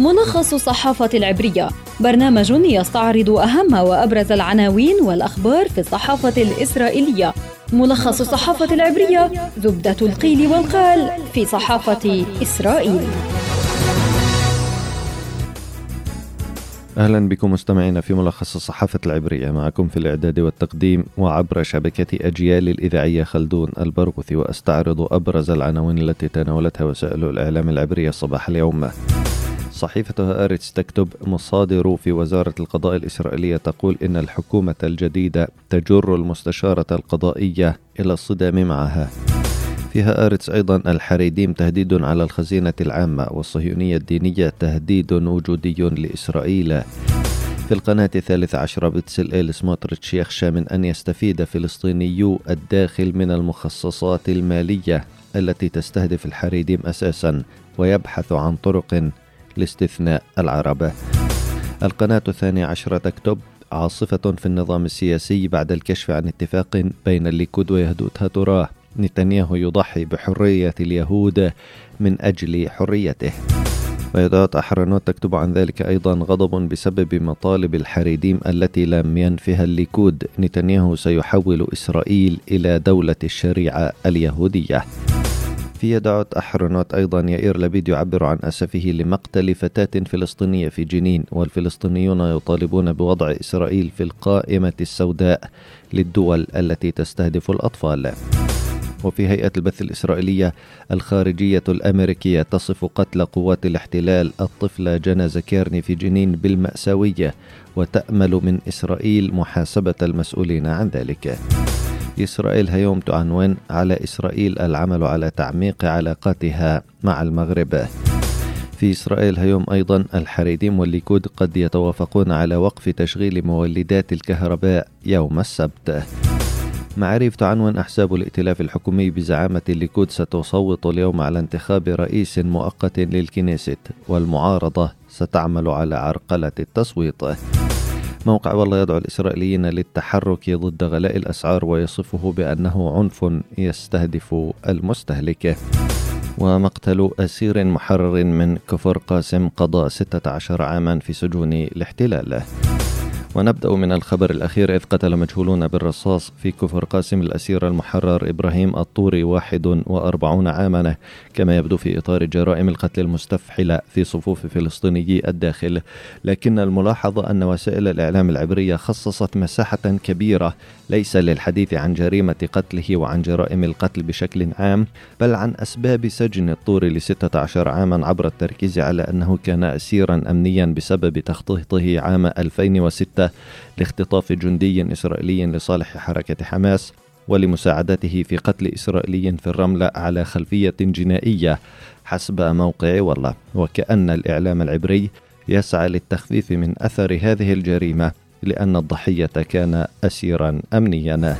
[0.00, 1.68] ملخص الصحافة العبرية.
[2.00, 7.34] برنامج يستعرض أهم وأبرز العناوين والأخبار في الصحافة الإسرائيلية.
[7.72, 13.00] ملخص الصحافة العبرية زبدة القيل والقال في صحافة إسرائيل.
[16.98, 19.50] أهلا بكم مستمعينا في ملخص الصحافة العبرية.
[19.50, 26.84] معكم في الإعداد والتقديم وعبر شبكة أجيال الإذاعية خلدون البرغوثي وأستعرض أبرز العناوين التي تناولتها
[26.84, 28.90] وسائل الإعلام العبرية صباح اليوم.
[29.80, 37.78] صحيفة هآرتس تكتب مصادر في وزارة القضاء الإسرائيلية تقول إن الحكومة الجديدة تجر المستشارة القضائية
[38.00, 39.10] إلى الصدام معها.
[39.92, 46.80] في هآرتس أيضا الحريديم تهديد على الخزينة العامة والصهيونية الدينية تهديد وجودي لإسرائيل.
[47.68, 55.04] في القناة الثالثة عشرة بتسل سموتريتش يخشى من أن يستفيد فلسطينيو الداخل من المخصصات المالية
[55.36, 57.42] التي تستهدف الحريديم أساسا
[57.78, 59.10] ويبحث عن طرق
[59.56, 60.92] لاستثناء العرب
[61.82, 63.38] القناة الثانية عشرة تكتب
[63.72, 70.74] عاصفة في النظام السياسي بعد الكشف عن اتفاق بين الليكود ويهدوت هاتوراه نتنياهو يضحي بحرية
[70.80, 71.52] اليهود
[72.00, 73.32] من أجل حريته.
[74.14, 80.24] يديعوت أحرونوت تكتب عن ذلك أيضا غضب بسبب مطالب الحريديم التي لم ينفها الليكود.
[80.38, 84.84] نتنياهو سيحول إسرائيل إلى دولة الشريعة اليهودية.
[85.80, 92.20] في دعوة أحرنوت أيضا يائير لبيد يعبر عن أسفه لمقتل فتاة فلسطينية في جنين والفلسطينيون
[92.20, 95.50] يطالبون بوضع إسرائيل في القائمة السوداء
[95.92, 98.12] للدول التي تستهدف الأطفال.
[99.04, 100.54] وفي هيئة البث الإسرائيلية
[100.90, 107.34] الخارجية الأمريكية تصف قتل قوات الاحتلال الطفل جنى زكيرني في جنين بالمأساوية
[107.76, 111.38] وتأمل من إسرائيل محاسبة المسؤولين عن ذلك.
[112.18, 117.86] إسرائيل هيوم تعنون على إسرائيل العمل على تعميق علاقاتها مع المغرب.
[118.76, 126.02] في إسرائيل هيوم أيضا الحريديم والليكود قد يتوافقون على وقف تشغيل مولدات الكهرباء يوم السبت.
[126.96, 133.78] معاريف تعنون أحزاب الائتلاف الحكومي بزعامة الليكود ستصوت اليوم على انتخاب رئيس مؤقت للكنيست
[134.08, 137.22] والمعارضة ستعمل على عرقلة التصويت.
[138.26, 143.26] موقع والله يدعو الإسرائيليين للتحرك ضد غلاء الأسعار ويصفه بأنه عنف
[143.58, 144.34] يستهدف
[144.68, 145.56] المستهلك.
[146.38, 152.42] ومقتل أسير محرر من كفر قاسم قضى 16 عاما في سجون الاحتلال.
[153.34, 154.74] ونبدأ من الخبر الأخير.
[154.74, 160.96] إذ قتل مجهولون بالرصاص في كفر قاسم الأسير المحرر إبراهيم الطوري 41 عاما
[161.34, 165.80] كما يبدو في إطار جرائم القتل المستفحلة في صفوف فلسطينيي الداخل.
[166.24, 170.54] لكن الملاحظة أن وسائل الإعلام العبرية خصصت مساحة كبيرة
[170.90, 174.86] ليس للحديث عن جريمة قتله وعن جرائم القتل بشكل عام
[175.20, 180.66] بل عن أسباب سجن الطوري ل 16 عاما عبر التركيز على أنه كان أسيرا أمنيا
[180.66, 183.19] بسبب تخطيطه عام 2006
[183.78, 186.92] لاختطاف جندي إسرائيلي لصالح حركة حماس
[187.28, 191.58] ولمساعدته في قتل إسرائيلي في الرملة على خلفية جنائية
[192.04, 193.34] حسب موقع والله.
[193.54, 195.10] وكأن الإعلام العبري
[195.48, 201.36] يسعى للتخفيف من أثر هذه الجريمة لأن الضحية كان أسيرا أمنيا.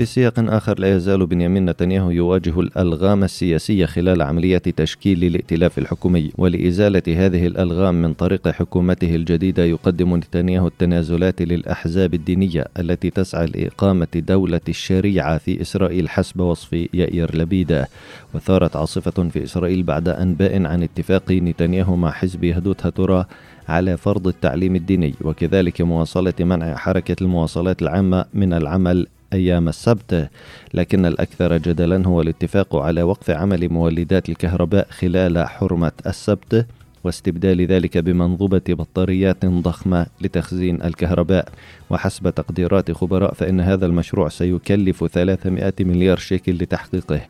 [0.00, 6.30] في سياق آخر لا يزال بنيامين نتنياهو يواجه الألغام السياسية خلال عملية تشكيل الائتلاف الحكومي
[6.38, 14.08] ولإزالة هذه الألغام من طريق حكومته الجديدة يقدم نتنياهو التنازلات للأحزاب الدينية التي تسعى لإقامة
[14.14, 17.88] دولة الشريعة في إسرائيل حسب وصف يائير لبيدة.
[18.34, 23.26] وثارت عاصفة في إسرائيل بعد أنباء عن اتفاق نتنياهو مع حزب يهدوت هاتورا
[23.68, 30.28] على فرض التعليم الديني وكذلك مواصلة منع حركة المواصلات العامة من العمل أيام السبت
[30.74, 36.66] لكن الأكثر جدلا هو الاتفاق على وقف عمل مولدات الكهرباء خلال حرمة السبت
[37.04, 41.48] واستبدال ذلك بمنظومة بطاريات ضخمة لتخزين الكهرباء.
[41.90, 47.20] وحسب تقديرات خبراء فإن هذا المشروع سيكلف 300 مليار شيكل لتحقيقه.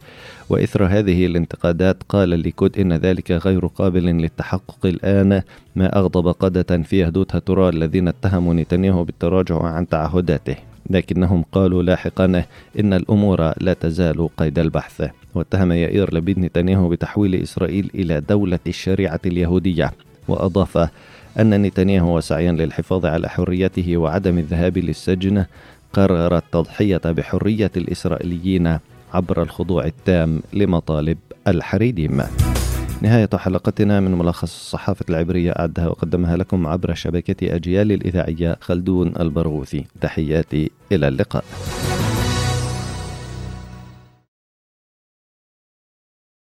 [0.49, 5.43] وإثر هذه الانتقادات قال الليكود إن ذلك غير قابل للتحقق الآن
[5.77, 10.70] ما أغضب قادة في يهدوت هاتورا الذين اتهموا نتنياهو بالتراجع عن تعهداته.
[10.91, 12.45] لكنهم قالوا لاحقا
[12.81, 15.11] إن الأمور لا تزال قيد البحث.
[15.35, 19.93] واتهم يائير لبيد نتنياهو بتحويل إسرائيل إلى دولة الشريعة اليهودية.
[20.29, 20.89] وأضاف
[21.39, 25.45] أن نتنياهو وسعيا للحفاظ على حريته وعدم الذهاب للسجن
[25.93, 28.79] قرر التضحية بحرية الإسرائيليين
[29.15, 32.23] عبر الخضوع التام لمطالب الحريديم
[33.03, 39.85] نهاية حلقتنا من ملخص الصحافة العبرية أعدها وقدمها لكم عبر شبكة أجيال الإذاعية خلدون البرغوثي.
[40.01, 41.45] تحياتي إلى اللقاء.